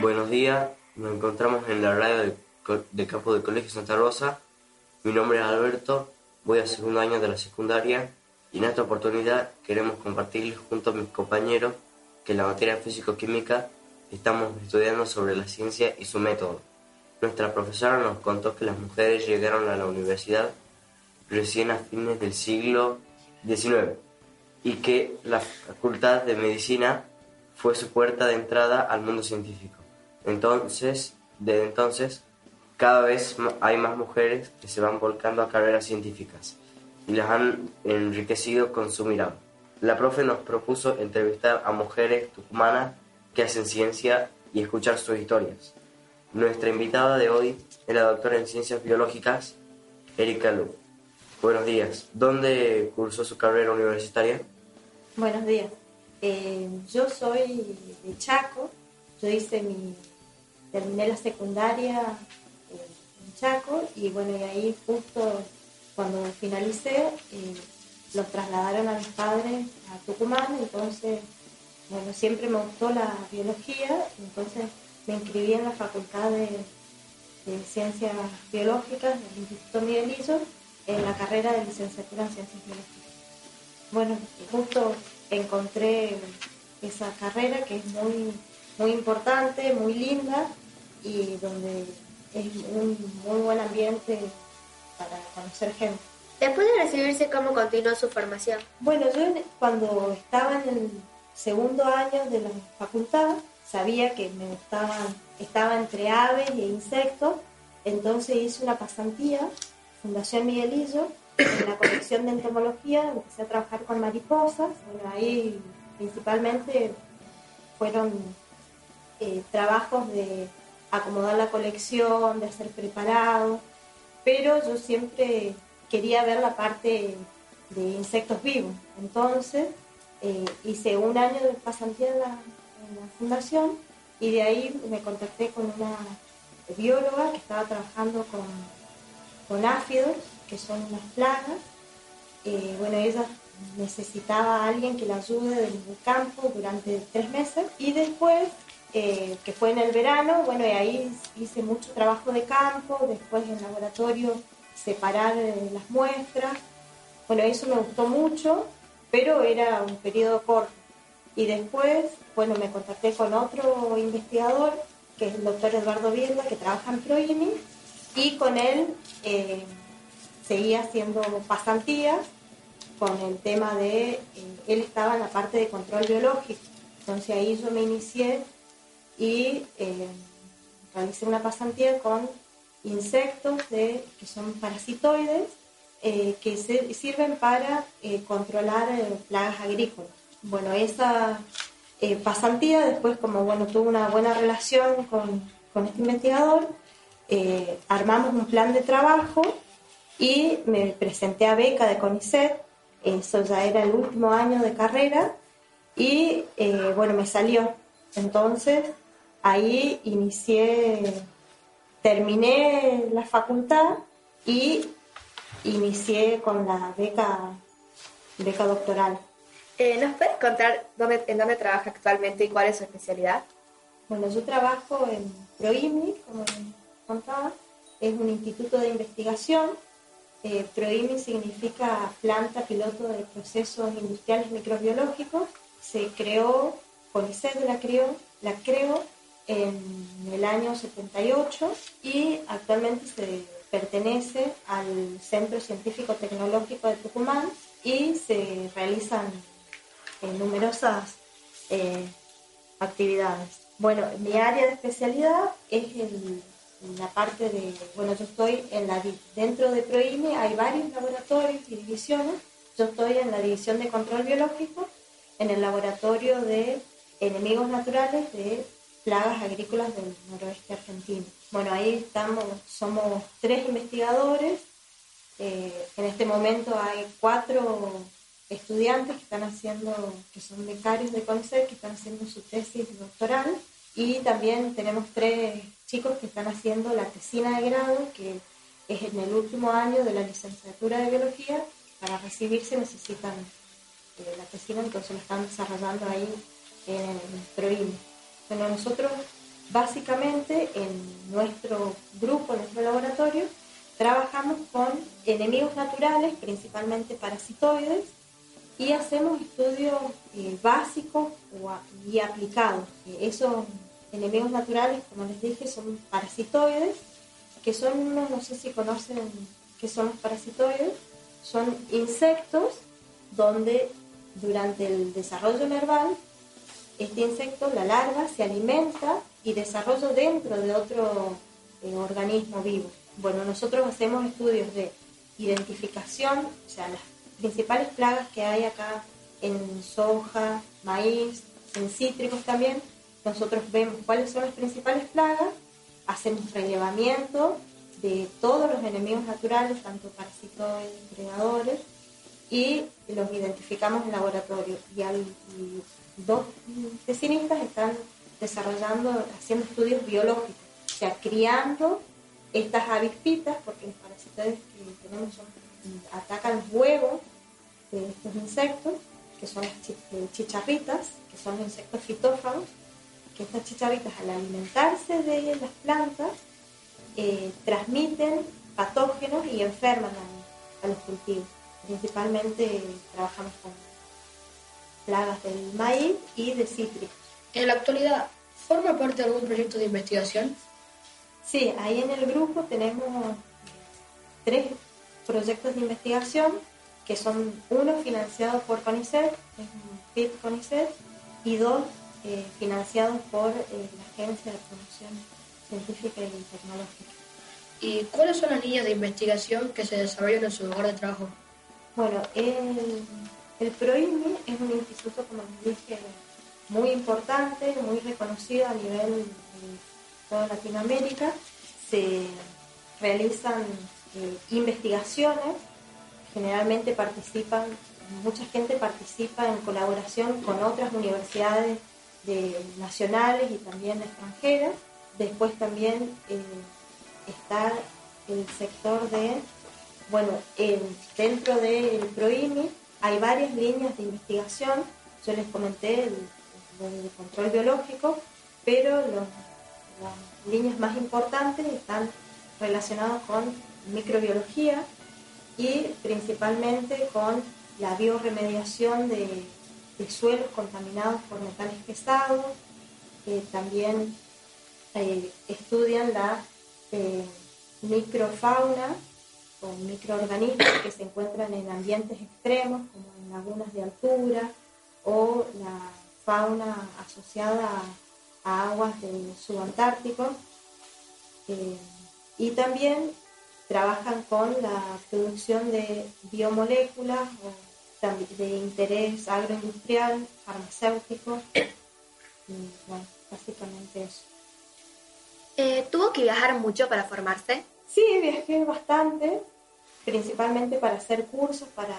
Buenos 0.00 0.28
días, 0.28 0.70
nos 0.96 1.14
encontramos 1.14 1.68
en 1.68 1.80
la 1.80 1.94
radio 1.94 2.16
de, 2.24 2.82
de 2.90 3.06
campo 3.06 3.32
del 3.32 3.44
Colegio 3.44 3.70
Santa 3.70 3.94
Rosa. 3.94 4.40
Mi 5.04 5.12
nombre 5.12 5.38
es 5.38 5.44
Alberto, 5.44 6.10
voy 6.42 6.58
a 6.58 6.66
segundo 6.66 6.98
año 6.98 7.20
de 7.20 7.28
la 7.28 7.38
secundaria 7.38 8.10
y 8.52 8.58
en 8.58 8.64
esta 8.64 8.82
oportunidad 8.82 9.50
queremos 9.64 9.94
compartirles 10.02 10.58
junto 10.68 10.90
a 10.90 10.94
mis 10.94 11.08
compañeros 11.10 11.74
que 12.24 12.32
en 12.32 12.38
la 12.38 12.46
materia 12.46 12.76
físico-química 12.76 13.68
estamos 14.10 14.60
estudiando 14.64 15.06
sobre 15.06 15.36
la 15.36 15.46
ciencia 15.46 15.94
y 15.96 16.04
su 16.06 16.18
método. 16.18 16.60
Nuestra 17.20 17.54
profesora 17.54 17.98
nos 17.98 18.18
contó 18.18 18.56
que 18.56 18.64
las 18.64 18.76
mujeres 18.76 19.28
llegaron 19.28 19.68
a 19.68 19.76
la 19.76 19.86
universidad 19.86 20.50
recién 21.30 21.70
a 21.70 21.76
fines 21.76 22.18
del 22.18 22.34
siglo 22.34 22.98
XIX 23.46 23.92
y 24.64 24.74
que 24.74 25.18
la 25.22 25.38
Facultad 25.38 26.22
de 26.22 26.34
Medicina 26.34 27.04
fue 27.54 27.76
su 27.76 27.90
puerta 27.90 28.26
de 28.26 28.34
entrada 28.34 28.80
al 28.80 29.00
mundo 29.02 29.22
científico. 29.22 29.83
Entonces, 30.24 31.14
desde 31.38 31.64
entonces, 31.64 32.24
cada 32.76 33.02
vez 33.02 33.36
hay 33.60 33.76
más 33.76 33.96
mujeres 33.96 34.50
que 34.60 34.68
se 34.68 34.80
van 34.80 34.98
volcando 34.98 35.42
a 35.42 35.48
carreras 35.48 35.84
científicas 35.84 36.56
y 37.06 37.12
las 37.12 37.30
han 37.30 37.70
enriquecido 37.84 38.72
con 38.72 38.90
su 38.90 39.04
mirada. 39.04 39.36
La 39.80 39.96
profe 39.96 40.24
nos 40.24 40.38
propuso 40.38 40.98
entrevistar 40.98 41.62
a 41.66 41.72
mujeres 41.72 42.32
tucumanas 42.32 42.94
que 43.34 43.42
hacen 43.42 43.66
ciencia 43.66 44.30
y 44.52 44.62
escuchar 44.62 44.98
sus 44.98 45.18
historias. 45.18 45.74
Nuestra 46.32 46.70
invitada 46.70 47.18
de 47.18 47.28
hoy 47.28 47.56
es 47.86 47.94
la 47.94 48.02
doctora 48.02 48.38
en 48.38 48.46
ciencias 48.46 48.82
biológicas, 48.82 49.56
Erika 50.16 50.50
Lu. 50.52 50.74
Buenos 51.42 51.66
días. 51.66 52.08
¿Dónde 52.14 52.90
cursó 52.96 53.24
su 53.24 53.36
carrera 53.36 53.72
universitaria? 53.72 54.40
Buenos 55.16 55.44
días. 55.44 55.70
Eh, 56.22 56.68
yo 56.90 57.10
soy 57.10 57.76
de 58.02 58.18
Chaco. 58.18 58.70
Yo 59.20 59.28
hice 59.28 59.62
mi 59.62 59.94
terminé 60.74 61.06
la 61.06 61.16
secundaria 61.16 62.00
en 62.00 63.34
Chaco 63.36 63.88
y 63.94 64.08
bueno, 64.08 64.36
y 64.36 64.42
ahí 64.42 64.76
justo 64.84 65.40
cuando 65.94 66.24
finalicé, 66.40 66.96
eh, 67.30 67.54
los 68.12 68.26
trasladaron 68.32 68.88
a 68.88 68.98
mis 68.98 69.06
padres 69.08 69.66
a 69.92 69.98
Tucumán, 70.04 70.58
entonces, 70.58 71.20
bueno, 71.90 72.12
siempre 72.12 72.48
me 72.48 72.58
gustó 72.58 72.90
la 72.90 73.14
biología, 73.30 74.04
entonces 74.18 74.64
me 75.06 75.14
inscribí 75.14 75.52
en 75.52 75.64
la 75.64 75.70
Facultad 75.70 76.30
de, 76.30 76.48
Ciencias 77.70 78.14
Biológicas 78.50 79.20
del 79.20 79.38
Instituto 79.42 79.80
Miguelillo 79.82 80.40
en 80.86 81.02
la 81.04 81.14
carrera 81.14 81.52
de 81.52 81.66
licenciatura 81.66 82.22
en 82.22 82.32
Ciencias 82.32 82.64
Biológicas. 82.64 83.04
Bueno, 83.92 84.18
justo 84.50 84.96
encontré 85.30 86.16
esa 86.80 87.12
carrera 87.20 87.62
que 87.64 87.76
es 87.76 87.84
muy, 87.86 88.32
muy 88.78 88.92
importante, 88.92 89.74
muy 89.74 89.92
linda, 89.92 90.48
y 91.04 91.36
donde 91.40 91.86
es 92.34 92.46
un 92.72 92.98
muy 93.24 93.40
buen 93.42 93.60
ambiente 93.60 94.18
para 94.98 95.18
conocer 95.34 95.72
gente. 95.74 95.98
Después 96.40 96.66
de 96.66 96.82
recibirse, 96.82 97.30
¿cómo 97.30 97.54
continuó 97.54 97.94
su 97.94 98.08
formación? 98.08 98.58
Bueno, 98.80 99.06
yo 99.14 99.34
cuando 99.58 100.12
estaba 100.12 100.60
en 100.62 100.68
el 100.68 100.90
segundo 101.34 101.84
año 101.84 102.24
de 102.30 102.40
la 102.40 102.50
facultad, 102.78 103.36
sabía 103.70 104.14
que 104.14 104.30
me 104.30 104.46
gustaban, 104.46 105.14
estaba 105.38 105.78
entre 105.78 106.10
aves 106.10 106.50
e 106.50 106.66
insectos, 106.66 107.36
entonces 107.84 108.36
hice 108.36 108.64
una 108.64 108.76
pasantía, 108.76 109.40
Fundación 110.02 110.46
Miguelillo, 110.46 111.08
en 111.38 111.68
la 111.68 111.76
colección 111.76 112.26
de 112.26 112.32
entomología, 112.32 113.08
empecé 113.08 113.42
a 113.42 113.46
trabajar 113.46 113.84
con 113.84 114.00
mariposas, 114.00 114.70
bueno, 114.92 115.14
ahí 115.14 115.60
principalmente 115.98 116.92
fueron 117.78 118.12
eh, 119.20 119.42
trabajos 119.50 120.08
de 120.08 120.48
acomodar 120.96 121.36
la 121.36 121.50
colección, 121.50 122.40
de 122.40 122.46
hacer 122.46 122.68
preparado, 122.68 123.60
pero 124.24 124.62
yo 124.66 124.76
siempre 124.76 125.54
quería 125.90 126.24
ver 126.24 126.40
la 126.40 126.56
parte 126.56 127.16
de 127.70 127.82
insectos 127.82 128.42
vivos. 128.42 128.72
Entonces 128.98 129.68
eh, 130.22 130.44
hice 130.64 130.96
un 130.96 131.16
año 131.18 131.40
de 131.40 131.54
pasantía 131.54 132.12
en 132.12 132.20
la, 132.20 132.38
fundación 133.18 133.78
y 134.20 134.30
de 134.30 134.42
ahí 134.42 134.80
me 134.90 135.00
contacté 135.00 135.48
con 135.48 135.64
una 135.76 135.96
bióloga 136.76 137.30
que 137.30 137.38
estaba 137.38 137.64
trabajando 137.64 138.24
con, 138.26 138.46
con 139.48 139.64
áfidos, 139.64 140.16
que 140.48 140.58
son 140.58 140.82
unas 140.84 141.00
plagas. 141.14 141.58
Eh, 142.44 142.76
bueno, 142.78 142.98
ella 142.98 143.24
necesitaba 143.76 144.56
a 144.56 144.68
alguien 144.68 144.96
que 144.96 145.06
la 145.06 145.16
ayude 145.16 145.50
desde 145.50 145.66
el 145.66 145.96
campo 146.04 146.52
durante 146.54 147.00
tres 147.12 147.30
meses 147.30 147.66
y 147.78 147.92
después 147.92 148.48
eh, 148.94 149.36
que 149.44 149.52
fue 149.52 149.72
en 149.72 149.78
el 149.78 149.90
verano, 149.90 150.44
bueno, 150.46 150.64
y 150.64 150.70
ahí 150.70 151.18
hice 151.36 151.62
mucho 151.64 151.90
trabajo 151.90 152.30
de 152.30 152.44
campo, 152.44 153.04
después 153.08 153.42
en 153.48 153.60
laboratorio 153.60 154.34
separar 154.76 155.36
eh, 155.36 155.70
las 155.72 155.90
muestras, 155.90 156.52
bueno, 157.26 157.42
eso 157.42 157.66
me 157.66 157.74
gustó 157.74 158.06
mucho, 158.06 158.66
pero 159.10 159.42
era 159.42 159.82
un 159.82 159.96
periodo 159.96 160.42
corto. 160.42 160.70
Y 161.34 161.46
después, 161.46 162.04
bueno, 162.36 162.54
me 162.54 162.70
contacté 162.70 163.12
con 163.14 163.34
otro 163.34 163.98
investigador, 163.98 164.74
que 165.18 165.26
es 165.26 165.34
el 165.34 165.44
doctor 165.44 165.74
Eduardo 165.74 166.12
Vienda, 166.12 166.44
que 166.44 166.54
trabaja 166.54 166.92
en 166.92 167.00
Proimi, 167.00 167.50
y 168.14 168.36
con 168.36 168.56
él 168.56 168.94
eh, 169.24 169.64
seguía 170.46 170.82
haciendo 170.82 171.20
pasantías 171.48 172.20
con 172.98 173.20
el 173.22 173.38
tema 173.38 173.74
de, 173.74 174.20
él 174.68 174.80
estaba 174.80 175.14
en 175.14 175.20
la 175.20 175.28
parte 175.28 175.58
de 175.58 175.68
control 175.68 176.06
biológico, 176.06 176.60
entonces 177.00 177.30
ahí 177.36 177.60
yo 177.60 177.72
me 177.72 177.82
inicié 177.82 178.44
y 179.18 179.62
eh, 179.78 180.08
realicé 180.94 181.26
una 181.26 181.42
pasantía 181.42 181.98
con 181.98 182.28
insectos 182.82 183.62
que 183.64 184.04
son 184.26 184.52
parasitoides 184.54 185.48
eh, 186.02 186.36
que 186.42 186.56
sirven 186.56 187.36
para 187.36 187.84
eh, 188.02 188.22
controlar 188.26 188.88
plagas 189.28 189.60
agrícolas. 189.60 190.10
Bueno, 190.42 190.72
esa 190.72 191.40
pasantía 192.22 192.84
después, 192.84 193.16
como 193.16 193.44
bueno, 193.44 193.66
tuve 193.66 193.88
una 193.88 194.08
buena 194.08 194.34
relación 194.34 195.04
con, 195.04 195.42
con 195.72 195.86
este 195.86 196.00
investigador, 196.00 196.68
armamos 197.88 198.34
un 198.34 198.44
plan 198.44 198.74
de 198.74 198.82
trabajo 198.82 199.40
y 200.18 200.58
me 200.66 200.88
presenté 200.88 201.46
a 201.46 201.54
beca 201.54 201.86
de 201.86 201.96
CONICET, 201.96 202.60
eso 203.04 203.42
ya 203.42 203.64
era 203.64 203.84
el 203.84 203.92
último 203.92 204.32
año 204.32 204.60
de 204.60 204.74
carrera 204.74 205.34
y 205.96 206.44
bueno, 206.94 207.14
me 207.14 207.24
salió. 207.24 207.72
Entonces 208.14 208.84
ahí 209.44 210.00
inicié, 210.04 211.02
terminé 212.02 213.08
la 213.12 213.24
facultad 213.24 213.98
y 214.46 214.88
inicié 215.64 216.40
con 216.40 216.66
la 216.66 216.94
beca, 216.96 217.50
beca 218.38 218.64
doctoral. 218.64 219.18
Eh, 219.76 219.98
¿Nos 220.00 220.16
puedes 220.16 220.36
contar 220.36 220.86
dónde, 220.96 221.22
en 221.26 221.36
dónde 221.38 221.56
trabaja 221.56 221.90
actualmente 221.90 222.44
y 222.44 222.48
cuál 222.48 222.68
es 222.68 222.78
su 222.78 222.84
especialidad? 222.84 223.44
Bueno, 224.08 224.28
yo 224.28 224.42
trabajo 224.44 225.06
en 225.10 225.30
ProIMI, 225.58 226.14
como 226.26 226.44
contaba, 227.06 227.52
es 228.00 228.14
un 228.14 228.30
instituto 228.30 228.78
de 228.78 228.88
investigación. 228.88 229.70
Eh, 230.42 230.64
ProIMI 230.74 231.18
significa 231.18 232.10
planta 232.22 232.62
piloto 232.62 233.08
de 233.08 233.24
procesos 233.24 233.92
industriales 233.92 234.50
microbiológicos. 234.50 235.48
Se 235.82 236.06
creó, 236.08 236.76
Policet 237.12 237.62
la 237.66 237.78
creó, 237.78 238.06
la 238.40 238.54
creó 238.54 239.02
en 239.46 240.30
el 240.32 240.44
año 240.44 240.74
78 240.74 241.74
y 242.02 242.40
actualmente 242.48 243.06
se 243.06 243.42
pertenece 243.70 244.52
al 244.66 245.18
Centro 245.20 245.60
Científico 245.60 246.14
Tecnológico 246.14 246.88
de 246.88 246.96
Tucumán 246.96 247.50
y 247.82 248.14
se 248.14 248.70
realizan 248.74 249.26
eh, 250.22 250.32
numerosas 250.38 251.14
eh, 251.70 252.06
actividades. 252.78 253.64
Bueno, 253.78 254.06
mi 254.20 254.32
área 254.34 254.66
de 254.66 254.72
especialidad 254.72 255.50
es 255.70 255.84
la 256.98 257.08
parte 257.08 257.48
de, 257.48 257.74
bueno, 257.96 258.14
yo 258.14 258.24
estoy 258.24 258.64
en 258.70 258.86
la 258.86 259.02
dentro 259.34 259.72
de 259.72 259.82
PROIME 259.82 260.36
hay 260.36 260.54
varios 260.54 260.90
laboratorios 260.92 261.62
y 261.68 261.76
divisiones, 261.76 262.36
Yo 262.78 262.86
estoy 262.86 263.18
en 263.18 263.30
la 263.30 263.40
división 263.40 263.78
de 263.78 263.88
control 263.88 264.22
biológico 264.22 264.88
en 265.38 265.50
el 265.50 265.60
laboratorio 265.60 266.40
de 266.40 266.78
enemigos 267.20 267.68
naturales 267.68 268.32
de 268.32 268.64
plagas 269.04 269.42
agrícolas 269.42 269.94
del 269.94 270.16
noroeste 270.30 270.72
argentino. 270.72 271.24
Bueno, 271.50 271.72
ahí 271.72 271.94
estamos, 271.94 272.44
somos 272.66 273.22
tres 273.40 273.68
investigadores. 273.68 274.60
Eh, 275.38 275.86
en 275.96 276.04
este 276.06 276.24
momento 276.24 276.74
hay 276.78 277.06
cuatro 277.20 278.02
estudiantes 278.48 279.16
que 279.16 279.22
están 279.22 279.42
haciendo, 279.42 280.14
que 280.32 280.40
son 280.40 280.66
becarios 280.66 281.12
de 281.12 281.22
CONICET, 281.22 281.68
que 281.68 281.74
están 281.74 281.92
haciendo 281.92 282.26
su 282.26 282.40
tesis 282.40 282.98
doctoral. 282.98 283.54
Y 283.94 284.14
también 284.20 284.74
tenemos 284.74 285.04
tres 285.14 285.62
chicos 285.86 286.18
que 286.18 286.26
están 286.26 286.48
haciendo 286.48 286.92
la 286.94 287.04
tesina 287.04 287.60
de 287.60 287.70
grado, 287.70 288.08
que 288.14 288.40
es 288.88 289.02
en 289.02 289.20
el 289.20 289.32
último 289.32 289.70
año 289.70 290.02
de 290.02 290.14
la 290.14 290.22
licenciatura 290.22 290.98
de 290.98 291.10
biología. 291.10 291.64
Para 292.00 292.18
recibirse 292.18 292.76
necesitan 292.76 293.34
eh, 294.18 294.34
la 294.36 294.44
tesina, 294.44 294.80
entonces 294.80 295.12
lo 295.12 295.18
están 295.18 295.42
desarrollando 295.46 296.08
ahí 296.08 296.28
en 296.86 297.10
el 297.10 297.40
PROIME. 297.54 298.13
Bueno, 298.48 298.68
nosotros 298.68 299.10
básicamente 299.70 300.70
en 300.74 301.32
nuestro 301.32 301.94
grupo, 302.20 302.52
en 302.52 302.60
nuestro 302.60 302.82
laboratorio, 302.82 303.44
trabajamos 303.96 304.58
con 304.72 304.88
enemigos 305.24 305.74
naturales, 305.76 306.34
principalmente 306.40 307.14
parasitoides, 307.14 308.04
y 308.78 308.92
hacemos 308.92 309.40
estudios 309.40 310.00
eh, 310.34 310.58
básicos 310.62 311.28
y 312.10 312.18
aplicados. 312.18 312.84
esos 313.20 313.64
enemigos 314.12 314.50
naturales, 314.50 315.00
como 315.10 315.24
les 315.26 315.40
dije, 315.40 315.66
son 315.66 315.98
parasitoides, 316.10 316.96
que 317.64 317.72
son 317.72 317.98
unos, 317.98 318.30
no 318.30 318.40
sé 318.40 318.56
si 318.56 318.70
conocen 318.70 319.20
qué 319.80 319.88
son 319.88 320.10
parasitoides, 320.22 320.92
son 321.42 321.76
insectos 321.90 322.74
donde 323.30 323.90
durante 324.34 324.86
el 324.86 325.12
desarrollo 325.12 325.66
nerval, 325.68 326.16
este 326.98 327.22
insecto, 327.22 327.70
la 327.74 327.84
larva, 327.84 328.28
se 328.28 328.42
alimenta 328.42 329.20
y 329.42 329.52
desarrolla 329.52 330.08
dentro 330.08 330.56
de 330.56 330.74
otro 330.74 331.36
eh, 331.82 331.94
organismo 331.94 332.62
vivo. 332.62 332.90
Bueno, 333.18 333.44
nosotros 333.44 333.86
hacemos 333.86 334.24
estudios 334.26 334.72
de 334.74 334.90
identificación, 335.38 336.38
o 336.38 336.70
sea, 336.70 336.88
las 336.88 337.00
principales 337.38 337.88
plagas 337.88 338.28
que 338.28 338.44
hay 338.44 338.64
acá 338.64 339.04
en 339.42 339.82
soja, 339.82 340.62
maíz, 340.82 341.42
en 341.74 341.90
cítricos 341.90 342.42
también, 342.44 342.80
nosotros 343.24 343.62
vemos 343.72 343.96
cuáles 344.06 344.30
son 344.30 344.42
las 344.42 344.54
principales 344.54 345.04
plagas, 345.08 345.48
hacemos 346.06 346.52
relevamiento 346.52 347.56
de 348.02 348.28
todos 348.40 348.70
los 348.70 348.84
enemigos 348.84 349.24
naturales, 349.24 349.82
tanto 349.82 350.08
parasitoides, 350.10 350.92
predadores, 351.14 351.80
y 352.50 352.84
los 353.08 353.32
identificamos 353.32 354.04
en 354.04 354.12
laboratorio. 354.12 354.76
Y, 354.94 355.02
al, 355.02 355.24
dos 356.16 356.44
tesinistas 357.06 357.62
están 357.62 357.92
desarrollando, 358.40 359.24
haciendo 359.38 359.64
estudios 359.64 360.04
biológicos, 360.06 360.50
o 360.86 360.98
sea, 360.98 361.14
criando 361.14 362.00
estas 362.52 362.88
avispitas, 362.88 363.56
porque 363.64 363.86
los 363.86 363.94
parasitoides 363.96 364.58
que 364.58 365.08
tenemos 365.08 365.34
atacan 366.12 366.56
los 366.56 366.64
huevos 366.70 367.20
de 367.90 368.08
estos 368.08 368.34
insectos, 368.36 368.94
que 369.40 369.46
son 369.46 369.62
las 369.62 369.72
eh, 369.90 370.28
chicharritas, 370.32 371.06
que 371.30 371.36
son 371.36 371.58
los 371.58 371.66
insectos 371.66 372.00
fitófagos, 372.00 372.64
que 373.36 373.42
estas 373.42 373.64
chicharritas 373.64 374.12
al 374.20 374.30
alimentarse 374.30 375.22
de 375.22 375.56
las 375.56 375.70
plantas 375.82 376.30
eh, 377.16 377.50
transmiten 377.64 378.42
patógenos 378.76 379.44
y 379.46 379.62
enferman 379.62 380.10
a 380.82 380.88
los 380.88 380.98
cultivos. 380.98 381.46
Principalmente 381.86 382.82
trabajamos 383.12 383.52
con 383.62 383.72
plagas 385.06 385.42
del 385.42 385.72
maíz 385.74 386.16
y 386.36 386.54
de 386.54 386.66
cítricos. 386.66 387.16
En 387.52 387.66
la 387.66 387.74
actualidad, 387.74 388.28
¿forma 388.68 388.98
parte 388.98 389.22
de 389.22 389.24
algún 389.24 389.46
proyecto 389.46 389.78
de 389.78 389.84
investigación? 389.84 390.56
Sí, 391.46 391.72
ahí 391.78 392.02
en 392.02 392.10
el 392.10 392.26
grupo 392.26 392.62
tenemos 392.62 393.36
tres 394.44 394.66
proyectos 395.26 395.74
de 395.74 395.80
investigación 395.82 396.52
que 397.06 397.16
son 397.16 397.52
uno 397.70 397.94
financiado 398.02 398.60
por 398.60 398.82
CONICET, 398.82 399.32
es 399.32 399.58
un 399.58 400.00
PIB 400.14 400.40
CONICET, 400.40 400.88
y 401.44 401.56
dos 401.56 401.82
eh, 402.24 402.44
financiados 402.58 403.18
por 403.30 403.50
eh, 403.50 403.88
la 403.98 404.24
Agencia 404.24 404.52
de 404.52 404.58
Promoción 404.58 405.10
Científica 405.68 406.22
y 406.22 406.56
Tecnológica. 406.56 407.12
¿Y 407.80 408.04
cuáles 408.04 408.38
son 408.38 408.50
las 408.50 408.64
líneas 408.64 408.86
de 408.86 408.92
investigación 408.92 409.68
que 409.70 409.84
se 409.84 409.98
desarrollan 409.98 410.44
en 410.44 410.50
su 410.50 410.66
lugar 410.66 410.86
de 410.86 410.92
trabajo? 410.94 411.28
Bueno, 411.94 412.22
el, 412.34 413.02
el 413.60 413.70
PROIMI 413.70 414.36
es 414.46 414.60
un 414.60 414.72
instituto, 414.72 415.24
como 415.26 415.42
les 415.64 415.76
dije, 415.76 415.98
muy 416.68 416.90
importante, 416.90 417.74
muy 417.82 418.00
reconocido 418.00 418.66
a 418.66 418.74
nivel 418.74 419.24
de 419.24 419.78
toda 420.28 420.48
Latinoamérica. 420.48 421.32
Se 421.90 422.26
realizan 423.00 423.62
eh, 424.16 424.36
investigaciones, 424.50 425.56
generalmente 426.32 426.92
participan, 426.92 427.64
mucha 428.22 428.44
gente 428.46 428.76
participa 428.76 429.46
en 429.46 429.58
colaboración 429.58 430.42
con 430.42 430.62
otras 430.62 430.92
universidades 430.92 431.78
nacionales 432.78 433.50
y 433.50 433.56
también 433.56 434.00
extranjeras. 434.02 434.72
Después 435.18 435.56
también 435.58 436.10
eh, 436.28 436.42
está 437.28 437.72
el 438.28 438.46
sector 438.58 439.08
de 439.10 439.34
bueno, 440.10 440.32
dentro 441.16 441.56
del 441.56 442.00
PROIMI 442.14 442.70
hay 443.04 443.18
varias 443.18 443.54
líneas 443.54 443.94
de 443.98 444.04
investigación. 444.04 444.82
Yo 445.26 445.34
les 445.34 445.46
comenté 445.48 446.04
el, 446.04 446.16
control 447.18 447.50
biológico, 447.50 448.18
pero 448.64 448.96
las 448.96 450.50
líneas 450.50 450.78
más 450.80 450.96
importantes 450.96 451.66
están 451.66 452.10
relacionadas 452.58 453.22
con 453.26 453.44
microbiología 453.92 454.82
y 455.58 455.88
principalmente 456.02 457.08
con 457.12 457.42
la 457.78 457.94
bioremediación 457.94 459.08
de, 459.10 459.44
suelos 460.08 460.48
contaminados 460.56 461.20
por 461.28 461.40
metales 461.40 461.76
pesados. 461.86 462.44
también 463.52 464.16
eh, 464.94 465.30
estudian 465.48 466.12
la 466.14 466.42
eh, 466.90 467.24
microfauna 467.82 468.96
microorganismos 469.72 470.68
que 470.82 470.90
se 470.90 471.04
encuentran 471.04 471.52
en 471.54 471.70
ambientes 471.70 472.20
extremos, 472.20 472.82
como 472.92 473.04
en 473.18 473.30
lagunas 473.30 473.72
de 473.72 473.82
altura, 473.82 474.50
o 475.04 475.46
la 475.58 475.90
fauna 476.24 476.88
asociada 477.04 477.68
a, 478.44 478.70
aguas 478.70 479.00
del 479.00 479.34
subantártico. 479.36 480.28
Eh, 481.48 481.76
y 482.38 482.50
también 482.52 483.12
trabajan 483.68 484.22
con 484.28 484.60
la 484.60 484.82
producción 485.10 485.70
de 485.70 486.06
biomoléculas 486.30 487.28
de 488.36 488.48
interés 488.56 489.28
agroindustrial, 489.28 490.26
farmacéutico. 490.44 491.40
Y 492.48 492.52
bueno, 492.86 493.06
básicamente 493.30 494.02
eso. 494.02 494.20
Eh, 495.56 495.86
¿Tuvo 495.90 496.12
que 496.12 496.22
viajar 496.22 496.58
mucho 496.58 496.88
para 496.88 497.04
formarse? 497.04 497.64
Sí, 497.88 498.02
viajé 498.20 498.64
bastante 498.64 499.40
principalmente 500.04 500.78
para 500.78 500.96
hacer 500.96 501.26
cursos, 501.26 501.68
para, 501.68 501.96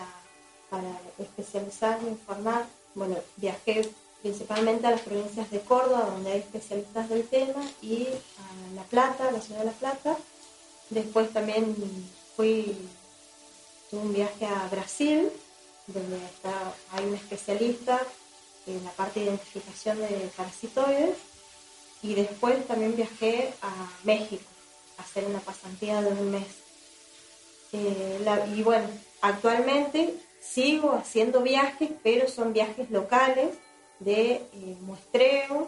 para 0.69 0.99
especializarme, 1.19 2.09
informar. 2.09 2.65
Bueno, 2.93 3.17
viajé 3.37 3.89
principalmente 4.21 4.87
a 4.87 4.91
las 4.91 5.01
provincias 5.01 5.49
de 5.51 5.59
Córdoba, 5.61 6.09
donde 6.11 6.31
hay 6.31 6.39
especialistas 6.39 7.09
del 7.09 7.27
tema, 7.27 7.63
y 7.81 8.07
a 8.07 8.75
La 8.75 8.83
Plata, 8.83 9.31
la 9.31 9.41
ciudad 9.41 9.59
de 9.59 9.65
La 9.65 9.71
Plata. 9.71 10.17
Después 10.89 11.31
también 11.31 11.75
fui, 12.35 12.75
tuve 13.89 14.01
un 14.01 14.13
viaje 14.13 14.45
a 14.45 14.67
Brasil, 14.69 15.29
donde 15.87 16.17
está, 16.17 16.73
hay 16.91 17.05
un 17.05 17.15
especialista 17.15 18.01
en 18.65 18.83
la 18.83 18.91
parte 18.91 19.19
de 19.19 19.27
identificación 19.27 19.99
de 19.99 20.31
parasitoides. 20.35 21.17
Y 22.01 22.13
después 22.13 22.67
también 22.67 22.95
viajé 22.95 23.53
a 23.61 23.89
México, 24.03 24.43
a 24.97 25.01
hacer 25.01 25.25
una 25.25 25.39
pasantía 25.39 26.01
de 26.01 26.09
un 26.09 26.31
mes. 26.31 26.64
Eh, 27.75 28.53
y 28.55 28.63
bueno, 28.63 28.87
actualmente 29.21 30.15
sigo 30.41 30.93
haciendo 30.93 31.41
viajes, 31.41 31.89
pero 32.03 32.29
son 32.29 32.53
viajes 32.53 32.89
locales 32.89 33.49
de 33.99 34.35
eh, 34.35 34.77
muestreos, 34.81 35.67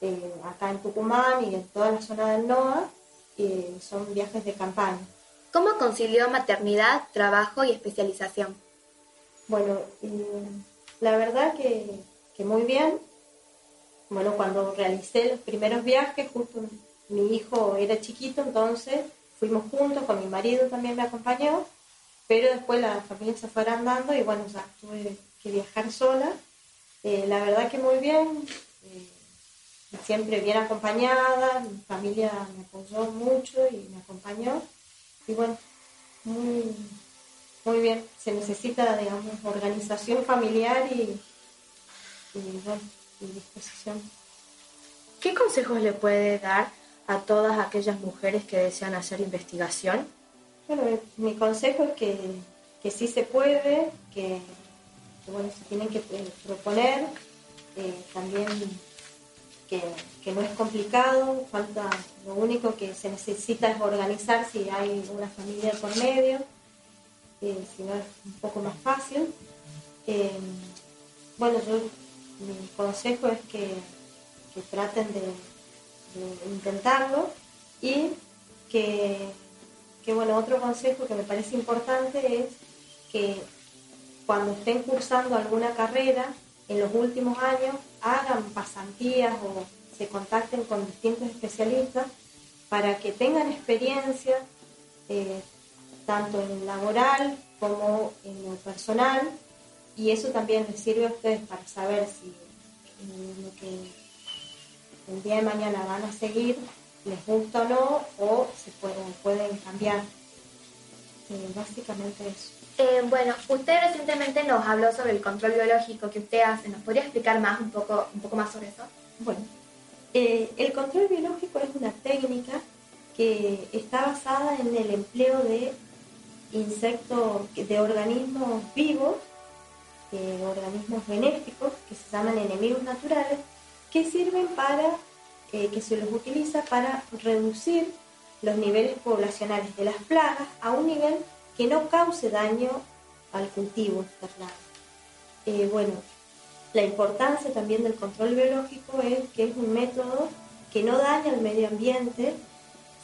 eh, 0.00 0.34
acá 0.44 0.70
en 0.70 0.78
Tucumán 0.78 1.44
y 1.44 1.54
en 1.54 1.62
toda 1.68 1.92
la 1.92 2.02
zona 2.02 2.32
del 2.32 2.48
NOA, 2.48 2.88
son 3.80 4.12
viajes 4.12 4.44
de 4.44 4.52
campaña. 4.52 4.98
¿Cómo 5.50 5.78
concilió 5.78 6.28
maternidad, 6.28 7.04
trabajo 7.14 7.64
y 7.64 7.70
especialización? 7.70 8.54
Bueno, 9.48 9.80
la 11.00 11.16
verdad 11.16 11.54
que, 11.54 11.86
que, 12.36 12.44
muy 12.44 12.62
bien. 12.62 12.98
Bueno, 14.10 14.36
cuando 14.36 14.74
realicé 14.74 15.24
los 15.24 15.40
primeros 15.40 15.84
viajes, 15.84 16.28
justo 16.30 16.60
mi 17.08 17.34
hijo 17.34 17.76
era 17.76 17.98
chiquito, 17.98 18.42
entonces 18.42 19.00
fuimos 19.40 19.64
juntos, 19.70 20.04
con 20.04 20.20
mi 20.20 20.26
marido 20.26 20.68
también 20.68 20.94
me 20.94 21.02
acompañó, 21.02 21.66
pero 22.28 22.52
después 22.54 22.80
la 22.80 23.00
familia 23.00 23.36
se 23.36 23.48
fue 23.48 23.62
agrandando 23.62 24.14
y 24.14 24.22
bueno, 24.22 24.44
ya 24.46 24.64
tuve 24.80 25.16
que 25.42 25.50
viajar 25.50 25.90
sola. 25.90 26.30
Eh, 27.02 27.24
la 27.26 27.40
verdad 27.40 27.70
que 27.70 27.78
muy 27.78 27.96
bien, 27.96 28.46
eh, 28.84 29.08
siempre 30.04 30.40
bien 30.40 30.58
acompañada, 30.58 31.60
mi 31.60 31.78
familia 31.88 32.30
me 32.56 32.64
apoyó 32.64 33.10
mucho 33.12 33.66
y 33.70 33.88
me 33.88 33.96
acompañó. 34.02 34.62
Y 35.26 35.32
bueno, 35.32 35.56
muy, 36.24 36.76
muy 37.64 37.80
bien, 37.80 38.06
se 38.22 38.32
necesita, 38.32 38.96
digamos, 38.98 39.24
organización 39.42 40.22
familiar 40.24 40.86
y, 40.92 41.18
bueno, 42.34 42.80
y 43.20 43.26
disposición. 43.26 44.00
¿Qué 45.18 45.34
consejos 45.34 45.80
le 45.80 45.94
puede 45.94 46.38
dar 46.38 46.79
a 47.10 47.18
todas 47.18 47.58
aquellas 47.58 47.98
mujeres 47.98 48.44
que 48.44 48.56
desean 48.56 48.94
hacer 48.94 49.20
investigación? 49.20 50.06
Bueno, 50.68 50.82
mi 51.16 51.34
consejo 51.34 51.82
es 51.82 51.92
que, 51.94 52.16
que 52.80 52.90
sí 52.92 53.08
se 53.08 53.24
puede, 53.24 53.90
que, 54.14 54.40
bueno, 55.26 55.50
se 55.50 55.64
tienen 55.64 55.88
que 55.88 56.00
proponer, 56.46 57.06
eh, 57.76 57.94
también 58.14 58.46
que, 59.68 59.82
que 60.22 60.30
no 60.30 60.40
es 60.40 60.50
complicado, 60.50 61.44
falta, 61.50 61.90
lo 62.24 62.34
único 62.34 62.76
que 62.76 62.94
se 62.94 63.10
necesita 63.10 63.72
es 63.72 63.80
organizar 63.80 64.46
si 64.48 64.70
hay 64.70 65.04
una 65.12 65.26
familia 65.26 65.72
por 65.80 65.96
medio, 65.96 66.38
eh, 67.40 67.58
si 67.76 67.82
no 67.82 67.94
es 67.94 68.04
un 68.24 68.32
poco 68.34 68.60
más 68.60 68.76
fácil. 68.84 69.34
Eh, 70.06 70.30
bueno, 71.38 71.58
yo, 71.66 71.80
mi 72.46 72.68
consejo 72.76 73.26
es 73.26 73.40
que, 73.50 73.66
que 74.54 74.60
traten 74.70 75.12
de 75.12 75.22
intentarlo 76.46 77.30
y 77.80 78.10
que, 78.70 79.28
que, 80.04 80.14
bueno, 80.14 80.36
otro 80.36 80.60
consejo 80.60 81.06
que 81.06 81.14
me 81.14 81.22
parece 81.22 81.54
importante 81.54 82.40
es 82.40 82.46
que 83.12 83.40
cuando 84.26 84.52
estén 84.52 84.82
cursando 84.82 85.36
alguna 85.36 85.74
carrera, 85.74 86.32
en 86.68 86.78
los 86.78 86.94
últimos 86.94 87.36
años 87.38 87.74
hagan 88.00 88.44
pasantías 88.54 89.34
o 89.42 89.64
se 89.96 90.08
contacten 90.08 90.64
con 90.64 90.86
distintos 90.86 91.28
especialistas 91.28 92.06
para 92.68 92.98
que 92.98 93.10
tengan 93.10 93.50
experiencia 93.50 94.36
eh, 95.08 95.40
tanto 96.06 96.40
en 96.40 96.64
laboral 96.64 97.36
como 97.58 98.12
en 98.24 98.44
lo 98.44 98.54
personal 98.56 99.28
y 99.96 100.10
eso 100.12 100.28
también 100.28 100.66
les 100.70 100.80
sirve 100.80 101.06
a 101.06 101.10
ustedes 101.10 101.40
para 101.46 101.66
saber 101.66 102.06
si 102.08 102.32
lo 103.42 103.50
que 103.56 103.90
el 105.10 105.22
día 105.22 105.36
de 105.36 105.42
mañana 105.42 105.84
van 105.86 106.04
a 106.04 106.12
seguir 106.12 106.56
les 107.04 107.26
gusta 107.26 107.62
o 107.62 107.68
no 107.68 108.00
o 108.18 108.48
se 108.62 108.70
pueden, 108.72 109.12
pueden 109.22 109.56
cambiar. 109.58 110.00
Eh, 111.30 111.48
básicamente 111.54 112.28
eso. 112.28 112.50
Eh, 112.78 113.02
bueno, 113.08 113.34
usted 113.48 113.78
recientemente 113.88 114.44
nos 114.44 114.66
habló 114.66 114.92
sobre 114.92 115.12
el 115.12 115.20
control 115.20 115.52
biológico 115.52 116.10
que 116.10 116.18
usted 116.18 116.40
hace. 116.40 116.68
¿Nos 116.68 116.82
podría 116.82 117.02
explicar 117.02 117.40
más 117.40 117.60
un 117.60 117.70
poco, 117.70 118.08
un 118.14 118.20
poco 118.20 118.36
más 118.36 118.52
sobre 118.52 118.68
eso? 118.68 118.82
Bueno, 119.20 119.40
eh, 120.12 120.50
el 120.56 120.72
control 120.72 121.08
biológico 121.08 121.58
es 121.58 121.68
una 121.74 121.92
técnica 121.92 122.60
que 123.16 123.68
está 123.72 124.06
basada 124.06 124.56
en 124.56 124.76
el 124.76 124.94
empleo 124.94 125.42
de 125.42 125.72
insectos, 126.52 127.54
de 127.54 127.80
organismos 127.80 128.62
vivos, 128.74 129.16
eh, 130.12 130.42
organismos 130.42 131.06
benéficos 131.06 131.72
que 131.88 131.94
se 131.94 132.10
llaman 132.10 132.38
enemigos 132.38 132.82
naturales, 132.82 133.38
que 133.90 134.04
sirven 134.04 134.46
para, 134.48 134.96
eh, 135.52 135.68
que 135.68 135.80
se 135.80 135.96
los 135.96 136.10
utiliza 136.12 136.62
para 136.62 137.02
reducir 137.22 137.92
los 138.42 138.56
niveles 138.56 138.98
poblacionales 139.04 139.76
de 139.76 139.84
las 139.84 139.96
plagas 140.04 140.48
a 140.60 140.70
un 140.70 140.86
nivel 140.86 141.16
que 141.56 141.66
no 141.66 141.88
cause 141.88 142.30
daño 142.30 142.70
al 143.32 143.48
cultivo. 143.48 144.04
Eh, 145.46 145.68
bueno, 145.70 145.92
la 146.72 146.82
importancia 146.82 147.52
también 147.52 147.82
del 147.82 147.94
control 147.94 148.34
biológico 148.34 149.00
es 149.02 149.28
que 149.34 149.44
es 149.44 149.56
un 149.56 149.72
método 149.72 150.28
que 150.72 150.82
no 150.82 150.98
daña 150.98 151.32
al 151.32 151.40
medio 151.40 151.68
ambiente, 151.68 152.34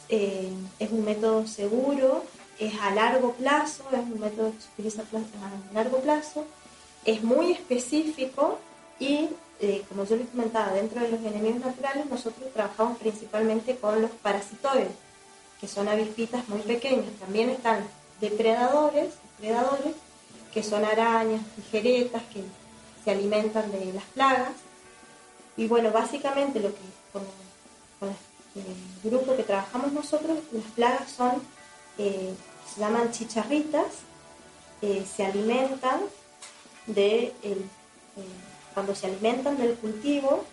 eh, 0.09 0.51
es 0.79 0.91
un 0.91 1.03
método 1.03 1.45
seguro, 1.47 2.23
es 2.59 2.73
a 2.79 2.91
largo 2.91 3.33
plazo, 3.33 3.83
es 3.91 3.99
un 3.99 4.19
método 4.19 4.51
que 4.51 4.61
se 4.61 4.69
utiliza 4.73 5.01
a 5.01 5.73
largo 5.73 5.99
plazo, 5.99 6.45
es 7.05 7.23
muy 7.23 7.51
específico 7.51 8.57
y, 8.99 9.29
eh, 9.59 9.83
como 9.89 10.05
yo 10.05 10.15
les 10.15 10.27
comentaba, 10.29 10.73
dentro 10.73 11.01
de 11.01 11.09
los 11.09 11.19
enemigos 11.21 11.59
naturales 11.59 12.05
nosotros 12.05 12.51
trabajamos 12.53 12.97
principalmente 12.99 13.77
con 13.77 14.01
los 14.01 14.11
parasitoides, 14.11 14.91
que 15.59 15.67
son 15.67 15.87
avispitas 15.87 16.47
muy 16.49 16.61
pequeñas. 16.61 17.11
También 17.19 17.49
están 17.49 17.87
depredadores, 18.21 19.13
depredadores 19.37 19.95
que 20.53 20.63
son 20.63 20.85
arañas, 20.85 21.41
tijeretas, 21.55 22.23
que 22.33 22.43
se 23.03 23.11
alimentan 23.11 23.71
de 23.71 23.93
las 23.93 24.03
plagas. 24.05 24.53
Y 25.55 25.67
bueno, 25.67 25.91
básicamente 25.91 26.59
lo 26.59 26.69
que 26.69 26.81
con, 27.13 27.23
el 28.01 29.09
grupo 29.09 29.35
que 29.35 29.43
trabajamos 29.43 29.91
nosotros, 29.91 30.39
las 30.51 30.65
plagas 30.75 31.11
son, 31.11 31.41
eh, 31.97 32.33
se 32.73 32.79
llaman 32.79 33.11
chicharritas, 33.11 33.85
eh, 34.81 35.05
se 35.15 35.25
alimentan 35.25 36.01
de 36.87 37.33
eh, 37.43 37.57
cuando 38.77 38.93
se 38.93 39.07
alimentan 39.07 39.57
del 39.57 39.73
cultivo, 39.73 40.45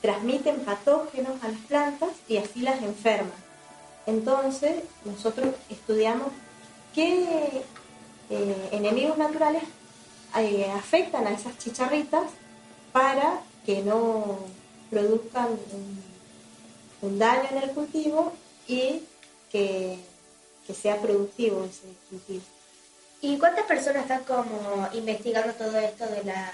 transmiten 0.00 0.60
patógenos 0.60 1.42
a 1.42 1.48
las 1.48 1.60
plantas 1.68 2.08
y 2.26 2.38
así 2.38 2.60
las 2.60 2.80
enferman. 2.82 3.36
Entonces, 4.06 4.76
nosotros 5.04 5.48
estudiamos 5.68 6.28
qué 6.94 7.62
eh, 8.30 8.68
enemigos 8.72 9.18
naturales 9.18 9.62
eh, 10.38 10.70
afectan 10.74 11.26
a 11.26 11.32
esas 11.32 11.58
chicharritas 11.58 12.22
para 12.92 13.42
que 13.66 13.82
no 13.82 14.38
produzcan 14.88 15.48
un, 15.50 16.02
un 17.02 17.18
daño 17.18 17.46
en 17.50 17.58
el 17.58 17.70
cultivo 17.72 18.32
y 18.66 19.02
que, 19.52 19.98
que, 20.66 20.72
sea 20.72 20.96
productivo 21.02 21.62
ese 21.64 21.88
cultivo. 22.08 22.42
¿Y 23.20 23.36
cuántas 23.36 23.66
personas 23.66 24.04
están 24.04 24.24
como 24.24 24.88
investigando 24.94 25.52
todo 25.52 25.76
esto 25.78 26.06
de 26.06 26.24
las, 26.24 26.52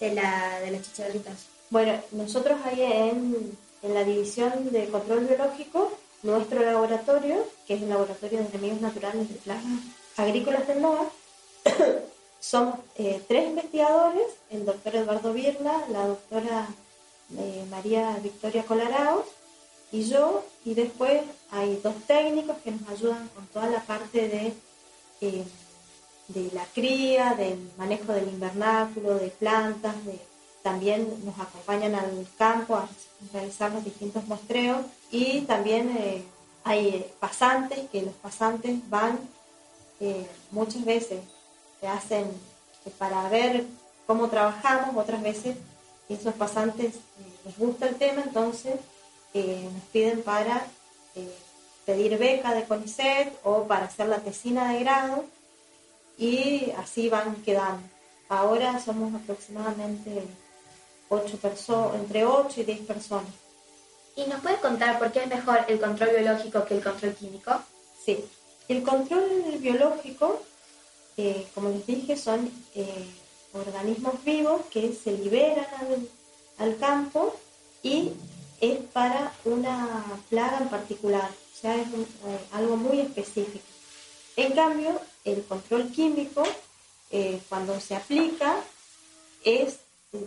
de, 0.00 0.14
la, 0.14 0.60
de 0.60 0.70
las 0.70 0.82
chicharritas? 0.82 1.46
Bueno, 1.70 2.00
nosotros 2.12 2.58
ahí 2.64 2.82
en, 2.82 3.56
en 3.82 3.94
la 3.94 4.04
división 4.04 4.70
de 4.72 4.88
control 4.88 5.26
biológico 5.26 5.92
nuestro 6.22 6.62
laboratorio, 6.62 7.46
que 7.66 7.74
es 7.74 7.82
el 7.82 7.88
Laboratorio 7.88 8.38
de 8.40 8.46
Enemigos 8.46 8.80
Naturales 8.80 9.28
de 9.28 9.34
Plagas 9.36 9.64
Agrícolas 10.16 10.66
del 10.66 10.80
NOA, 10.80 11.08
somos 12.40 12.78
eh, 12.96 13.22
tres 13.28 13.48
investigadores, 13.48 14.26
el 14.50 14.64
doctor 14.64 14.96
Eduardo 14.96 15.32
Birla, 15.32 15.84
la 15.90 16.06
doctora 16.06 16.68
eh, 17.36 17.64
María 17.70 18.16
Victoria 18.22 18.64
Colaraos 18.64 19.26
y 19.92 20.04
yo, 20.04 20.44
y 20.64 20.74
después 20.74 21.22
hay 21.50 21.78
dos 21.82 21.94
técnicos 22.06 22.56
que 22.58 22.72
nos 22.72 22.88
ayudan 22.88 23.28
con 23.28 23.46
toda 23.48 23.68
la 23.68 23.80
parte 23.82 24.28
de, 24.28 24.52
eh, 25.20 25.44
de 26.28 26.50
la 26.52 26.64
cría, 26.74 27.34
del 27.34 27.70
manejo 27.76 28.12
del 28.12 28.28
invernáculo, 28.28 29.14
de 29.14 29.28
plantas, 29.28 29.94
también 30.62 31.08
nos 31.24 31.38
acompañan 31.38 31.94
al 31.94 32.26
campo 32.36 32.74
a 32.74 32.88
realizar 33.32 33.70
los 33.70 33.84
distintos 33.84 34.26
muestreos 34.26 34.84
y 35.12 35.42
también 35.42 35.96
eh, 35.96 36.24
hay 36.64 37.06
pasantes, 37.20 37.88
que 37.90 38.02
los 38.02 38.14
pasantes 38.14 38.76
van 38.90 39.16
eh, 40.00 40.26
muchas 40.50 40.84
veces, 40.84 41.20
se 41.80 41.86
hacen 41.86 42.24
eh, 42.84 42.90
para 42.98 43.28
ver 43.28 43.64
cómo 44.08 44.28
trabajamos, 44.28 44.96
otras 44.96 45.22
veces 45.22 45.56
esos 46.08 46.34
pasantes 46.34 46.94
les 47.44 47.56
gusta 47.56 47.86
el 47.86 47.94
tema, 47.94 48.22
entonces 48.22 48.74
nos 49.34 49.82
piden 49.92 50.22
para 50.22 50.66
pedir 51.84 52.16
beca 52.18 52.54
de 52.54 52.64
CONICET 52.64 53.34
o 53.44 53.64
para 53.64 53.84
hacer 53.84 54.08
la 54.08 54.18
tesina 54.18 54.72
de 54.72 54.80
grado 54.80 55.24
y 56.18 56.72
así 56.78 57.08
van 57.08 57.36
quedando. 57.42 57.82
Ahora 58.28 58.80
somos 58.80 59.14
aproximadamente 59.14 60.22
ocho 61.08 61.36
personas, 61.38 61.94
entre 61.96 62.26
8 62.26 62.60
y 62.60 62.64
10 62.64 62.80
personas. 62.80 63.30
¿Y 64.16 64.24
nos 64.24 64.40
puede 64.40 64.58
contar 64.58 64.98
por 64.98 65.12
qué 65.12 65.20
es 65.20 65.28
mejor 65.28 65.64
el 65.68 65.78
control 65.78 66.10
biológico 66.16 66.64
que 66.64 66.74
el 66.74 66.82
control 66.82 67.14
químico? 67.14 67.52
Sí, 68.04 68.24
el 68.68 68.82
control 68.82 69.58
biológico, 69.58 70.42
eh, 71.16 71.46
como 71.54 71.68
les 71.68 71.86
dije, 71.86 72.16
son 72.16 72.50
eh, 72.74 73.06
organismos 73.52 74.22
vivos 74.24 74.62
que 74.70 74.92
se 74.92 75.12
liberan 75.12 75.66
al, 75.80 76.08
al, 76.58 76.76
campo 76.78 77.36
y 77.82 78.12
es 78.60 78.78
para 78.92 79.32
una 79.44 80.04
plaga 80.30 80.58
en 80.58 80.68
particular, 80.68 81.30
o 81.30 81.60
sea, 81.60 81.76
es 81.76 81.86
un, 81.88 82.02
eh, 82.02 82.40
algo 82.52 82.76
muy 82.76 83.00
específico. 83.00 83.64
En 84.36 84.52
cambio, 84.52 85.00
el 85.26 85.44
control 85.44 85.90
químico, 85.90 86.42
eh, 87.10 87.40
cuando 87.48 87.78
se 87.80 87.94
aplica, 87.94 88.56
es 89.44 89.80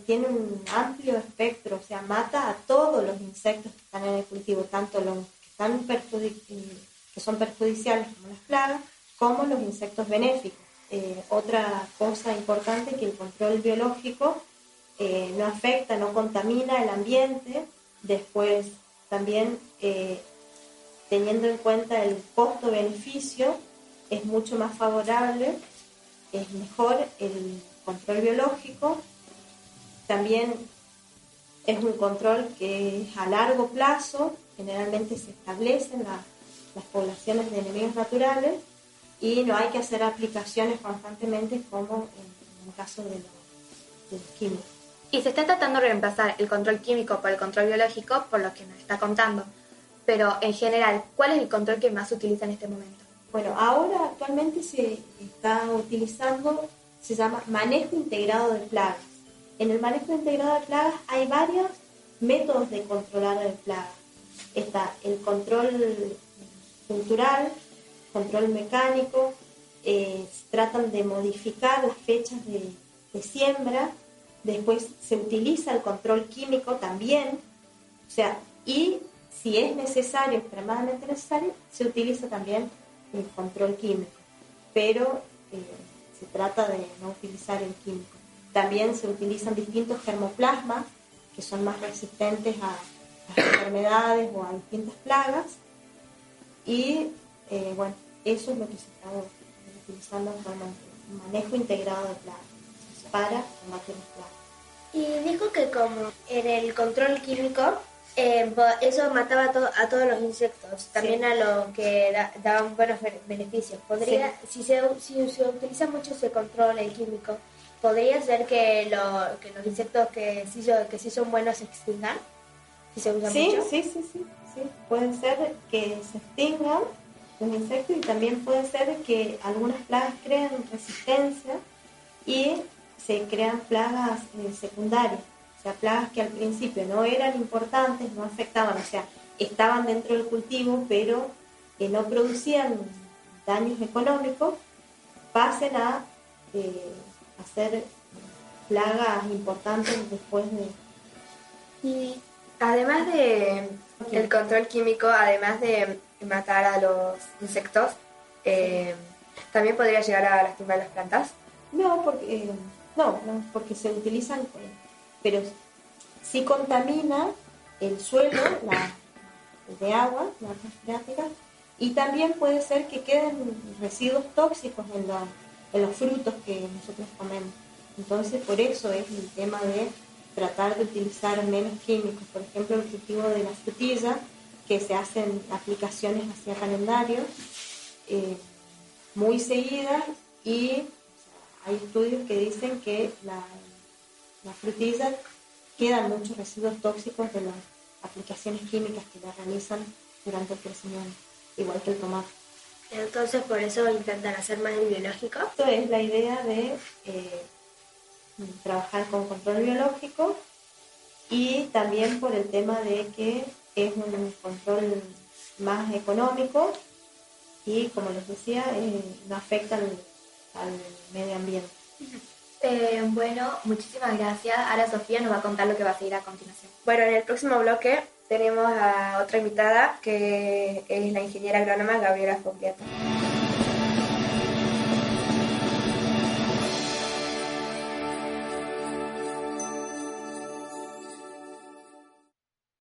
tiene 0.06 0.28
un 0.28 0.62
amplio 0.72 1.18
espectro, 1.18 1.80
o 1.84 1.88
sea, 1.88 2.02
mata 2.04 2.50
a 2.50 2.54
todos 2.56 3.04
los 3.04 3.20
insectos 3.22 3.72
que 3.72 3.82
están 3.82 4.06
en 4.06 4.16
el 4.16 4.26
cultivo, 4.26 4.62
tanto 4.64 5.00
los 5.02 5.18
que, 5.18 5.48
están 5.50 5.88
que 7.14 7.20
son 7.20 7.38
perjudiciales 7.38 8.08
como 8.16 8.28
las 8.30 8.40
plagas, 8.48 8.82
como 9.18 9.44
los 9.44 9.60
insectos 9.62 10.08
benéficos. 10.08 10.60
Eh, 10.92 11.24
otra 11.30 11.88
cosa 11.98 12.36
importante 12.36 12.96
que 12.96 13.06
el 13.06 13.14
control 13.14 13.60
biológico 13.60 14.42
eh, 14.98 15.34
no 15.38 15.46
afecta, 15.46 15.98
no 15.98 16.14
contamina 16.14 16.82
el 16.82 16.90
ambiente, 16.90 17.66
después 18.02 18.68
también 19.08 19.60
eh, 19.82 20.20
teniendo 21.10 21.48
en 21.48 21.58
cuenta 21.58 22.04
el 22.04 22.22
costo-beneficio, 22.36 23.58
es 24.10 24.26
mucho 24.26 24.56
más 24.58 24.78
favorable, 24.78 25.54
es 26.32 26.52
mejor 26.52 26.98
el 27.20 27.62
control 27.86 28.22
biológico, 28.22 29.02
también 30.08 30.54
es 31.66 31.84
un 31.84 31.94
control 31.94 32.48
que 32.58 33.02
es 33.02 33.18
a 33.18 33.28
largo 33.28 33.68
plazo, 33.68 34.36
generalmente 34.58 35.18
se 35.18 35.32
establecen 35.32 36.04
las 36.04 36.84
poblaciones 36.86 37.52
de 37.52 37.60
enemigos 37.60 37.96
naturales 37.96 38.56
y 39.22 39.44
no 39.44 39.56
hay 39.56 39.70
que 39.70 39.80
hacer 39.80 40.02
aplicaciones 40.04 40.80
constantemente 40.80 41.62
como 41.70 42.08
en, 42.18 42.70
el 42.70 42.76
caso 42.76 43.04
de 43.04 43.12
los, 43.12 44.22
químicos. 44.38 44.66
Y 45.12 45.22
se 45.22 45.30
está 45.30 45.46
tratando 45.46 45.80
de 45.80 45.88
reemplazar 45.88 46.36
el 46.38 46.48
control 46.48 46.80
químico 46.80 47.20
por 47.20 47.32
el 47.32 47.38
control 47.38 47.68
biológico, 47.68 48.26
por 48.30 48.40
lo 48.40 48.54
que 48.54 48.66
nos 48.66 48.78
está 48.78 49.00
contando. 49.00 49.44
Pero 50.06 50.38
en 50.42 50.54
general, 50.54 51.04
¿cuál 51.16 51.32
es 51.32 51.40
el 51.40 51.50
control 51.50 51.80
que 51.80 51.92
más 51.92 52.10
se 52.10 52.16
utiliza 52.16 52.46
en 52.46 52.52
este 52.52 52.68
momento? 52.68 52.99
Bueno, 53.32 53.54
ahora 53.58 54.06
actualmente 54.06 54.64
se 54.64 55.00
está 55.20 55.70
utilizando, 55.72 56.68
se 57.02 57.16
llama 57.16 57.44
manejo 57.48 57.96
integrado 57.96 58.54
de 58.54 58.60
plagas. 58.62 58.98
En 59.60 59.70
el 59.72 59.80
manejo 59.80 60.14
integrado 60.14 60.60
de 60.60 60.66
plagas 60.66 60.96
hay 61.08 61.28
varios 61.28 61.68
métodos 62.20 62.70
de 62.72 62.84
controlar 62.84 63.40
de 63.40 63.50
plagas. 63.50 63.94
Está 64.56 64.94
el 65.04 65.20
control 65.22 66.18
cultural, 66.88 67.52
control 68.12 68.50
mecánico, 68.50 69.34
eh, 69.84 70.26
tratan 70.50 70.92
de 70.92 71.04
modificar 71.04 71.84
las 71.86 71.96
fechas 71.98 72.40
de, 72.46 72.74
siembra, 73.22 73.92
después 74.44 74.88
se 75.02 75.16
utiliza 75.16 75.74
el 75.74 75.82
control 75.82 76.26
químico 76.26 76.76
también, 76.76 77.40
o 78.08 78.12
sea, 78.12 78.40
y 78.66 78.98
si 79.42 79.58
es 79.58 79.76
necesario, 79.76 80.40
extremadamente 80.40 81.08
necesario, 81.08 81.54
se 81.72 81.86
utiliza 81.86 82.28
también 82.28 82.70
el 83.14 83.26
control 83.36 83.76
químico, 83.76 84.12
pero 84.74 85.22
eh, 85.52 85.64
se 86.20 86.26
trata 86.28 86.68
de 86.68 86.78
no 87.02 87.10
utilizar 87.10 87.62
el 87.62 87.74
químico. 87.76 88.18
También 88.54 88.96
se 88.96 89.08
utilizan 89.08 89.56
distintos 89.56 90.02
germoplasmas 90.02 90.86
que 91.36 91.42
son 91.42 91.64
más 91.64 91.80
resistentes 91.80 92.56
a, 92.62 92.72
a 92.72 93.46
enfermedades 93.46 94.30
o 94.34 94.44
a 94.44 94.54
distintas 94.54 94.96
plagas 95.04 95.46
y 96.66 97.08
eh, 97.50 97.74
bueno, 97.76 97.96
eso 98.26 98.52
es 98.52 98.58
lo 98.58 98.68
que 98.68 98.74
se 98.74 98.86
está 98.86 99.10
utilizando 99.88 100.32
actualmente, 100.32 100.80
un 101.12 101.18
manejo 101.18 101.56
integrado 101.56 102.08
de 102.08 102.16
plagas 102.16 102.42
para 103.12 103.44
combatir 103.62 103.96
las 103.96 104.08
plagas. 104.14 104.40
Y 104.94 105.30
dijo 105.30 105.52
que 105.52 105.72
como 105.72 106.12
en 106.30 106.48
el 106.48 106.74
control 106.74 107.22
químico, 107.22 107.80
eh, 108.16 108.52
eso 108.82 109.14
mataba 109.14 109.46
a, 109.46 109.84
a, 109.84 109.90
todos 109.90 110.08
los 110.08 110.22
insectos, 110.22 110.88
también 110.92 111.24
a 111.24 111.36
los 111.36 111.68
que 111.76 112.14
daban 112.44 112.76
buenos 112.76 113.00
beneficios. 113.28 113.80
Podría, 113.88 114.34
si, 114.48 114.64
se, 114.64 114.82
si 115.00 115.30
se 115.30 115.44
utiliza 115.44 115.88
mucho 115.88 116.14
ese 116.14 116.32
control 116.32 116.80
el 116.80 116.92
químico, 116.92 117.38
¿podría 117.82 118.22
ser 118.22 118.46
que, 118.46 118.88
lo, 118.90 119.40
que 119.40 119.52
los 119.52 119.66
insectos 119.66 120.10
que 120.10 120.46
sí, 120.52 120.66
que 120.90 121.00
sí 121.00 121.10
son 121.10 121.32
buenos 121.32 121.58
se 121.58 121.66
extingan? 121.66 122.18
Si 122.96 123.02
se 123.02 123.14
usa 123.14 123.30
sí, 123.30 123.56
sí, 123.70 123.84
sí, 123.84 124.10
sí, 124.12 124.26
sí. 124.54 124.62
Puede 124.90 125.14
ser 125.14 125.56
que 125.72 125.98
se 126.12 126.18
extingan 126.18 126.84
los 127.40 127.56
insectos 127.56 127.98
y 127.98 128.02
también 128.02 128.44
puede 128.44 128.66
ser 128.66 128.98
que 128.98 129.40
algunas 129.44 129.78
plagas 129.84 130.14
creen 130.24 130.50
resistencia 130.72 131.56
y 132.26 132.62
se 133.06 133.24
crean 133.24 133.60
plagas 133.62 134.20
eh, 134.38 134.54
secundarias, 134.60 135.20
o 135.60 135.62
sea, 135.62 135.74
plagas 135.74 136.10
que 136.12 136.22
al 136.22 136.30
principio 136.30 136.86
no 136.86 137.04
eran 137.04 137.36
importantes, 137.36 138.12
no 138.14 138.24
afectaban, 138.24 138.78
o 138.78 138.84
sea, 138.84 139.04
estaban 139.38 139.86
dentro 139.86 140.16
del 140.16 140.26
cultivo, 140.26 140.86
pero 140.88 141.32
que 141.78 141.90
no 141.90 142.04
producían 142.04 142.76
daños 143.46 143.82
económicos, 143.82 144.54
pasen 145.34 145.76
a 145.76 146.06
eh, 146.54 146.94
hacer 147.42 147.84
plagas 148.70 149.26
importantes 149.32 150.10
después 150.10 150.46
de... 150.52 150.68
Y 151.82 152.22
además 152.60 153.08
de 153.08 153.70
el 154.12 154.30
control 154.30 154.68
químico, 154.68 155.08
además 155.08 155.60
de 155.60 156.00
matar 156.26 156.66
a 156.66 156.82
los 156.82 157.18
insectos, 157.42 157.92
eh, 158.46 158.96
¿también 159.52 159.76
podría 159.76 160.02
llegar 160.02 160.26
a 160.26 160.44
lastimar 160.44 160.78
las 160.78 160.88
plantas? 160.90 161.32
No, 161.72 162.02
porque, 162.04 162.36
eh, 162.36 162.52
no, 162.96 163.20
porque 163.54 163.76
se 163.76 163.92
utilizan, 163.92 164.42
pero 165.24 165.42
sí 166.24 166.44
contamina 166.44 167.28
el 167.80 168.00
suelo 168.00 168.42
la, 168.66 168.92
de 169.80 169.94
agua, 169.94 170.28
las 170.42 170.52
freáticas, 170.84 171.28
y 171.78 171.92
también 171.92 172.34
puede 172.34 172.62
ser 172.62 172.88
que 172.88 173.02
queden 173.02 173.56
residuos 173.80 174.24
tóxicos 174.36 174.86
en, 174.94 175.06
en 175.74 175.82
los 175.82 175.96
frutos 175.96 176.34
que 176.46 176.68
nosotros 176.76 177.08
comemos. 177.18 177.54
Entonces, 177.98 178.42
por 178.44 178.60
eso 178.60 178.92
es 178.92 179.10
el 179.10 179.30
tema 179.30 179.60
de 179.62 179.90
tratar 180.36 180.78
de 180.78 180.84
utilizar 180.84 181.44
menos 181.46 181.74
químicos. 181.86 182.24
Por 182.34 182.42
ejemplo, 182.42 182.78
el 182.78 182.84
cultivo 182.84 183.24
de 183.24 183.44
la 183.44 183.50
frutilla 183.52 184.20
que 184.68 184.80
se 184.80 184.94
hacen 184.94 185.42
aplicaciones 185.52 186.24
hacia 186.30 186.54
calendario 186.56 187.20
eh, 188.08 188.38
muy 189.16 189.40
seguidas 189.40 190.04
y 190.44 190.84
hay 191.66 191.76
estudios 191.76 192.28
que 192.28 192.38
dicen 192.38 192.80
que 192.82 193.12
la, 193.24 193.44
la 194.44 194.54
frutilla 194.54 195.16
quedan 195.78 196.10
muchos 196.10 196.38
residuos 196.38 196.80
tóxicos 196.82 197.32
de 197.34 197.42
las 197.42 197.56
aplicaciones 198.02 198.62
químicas 198.70 199.04
que 199.12 199.20
la 199.20 199.32
realizan 199.34 199.80
durante 200.26 200.54
el 200.54 200.60
crecimiento, 200.60 201.16
igual 201.58 201.82
que 201.82 201.92
el 201.92 202.00
tomate. 202.00 202.30
Entonces 202.92 203.44
por 203.44 203.60
eso 203.60 203.90
intentan 203.90 204.36
hacer 204.36 204.60
más 204.60 204.74
el 204.74 204.88
biológico. 204.88 205.40
Esto 205.40 205.66
es 205.66 205.90
la 205.90 206.02
idea 206.02 206.42
de 206.44 206.78
eh, 207.06 207.42
trabajar 208.64 209.06
con 209.10 209.28
control 209.28 209.64
biológico 209.64 210.36
y 211.30 211.66
también 211.66 212.20
por 212.20 212.34
el 212.34 212.50
tema 212.50 212.80
de 212.82 213.08
que 213.16 213.46
es 213.76 213.94
un 213.96 214.34
control 214.42 215.02
más 215.60 215.94
económico 215.94 216.74
y, 217.66 217.88
como 217.90 218.10
les 218.10 218.28
decía, 218.28 218.66
eh, 218.76 219.02
no 219.28 219.36
afecta 219.36 219.76
al, 219.76 220.72
medio 221.14 221.36
ambiente. 221.36 221.70
Eh, 222.62 223.02
bueno, 223.08 223.50
muchísimas 223.64 224.18
gracias. 224.18 224.58
Ahora 224.58 224.90
Sofía 224.90 225.22
nos 225.22 225.32
va 225.32 225.38
a 225.38 225.42
contar 225.42 225.68
lo 225.68 225.78
que 225.78 225.84
va 225.84 225.92
a 225.92 225.98
seguir 225.98 226.16
a 226.16 226.20
continuación. 226.20 226.72
Bueno, 226.86 227.04
en 227.04 227.16
el 227.16 227.24
próximo 227.24 227.58
bloque 227.60 228.02
tenemos 228.28 228.66
a 228.66 229.20
otra 229.24 229.38
invitada 229.38 229.98
que 230.02 230.84
es 230.88 231.14
la 231.14 231.22
ingeniera 231.22 231.60
agrónoma 231.60 231.98
Gabriela 232.00 232.38
Fogliata. 232.38 232.84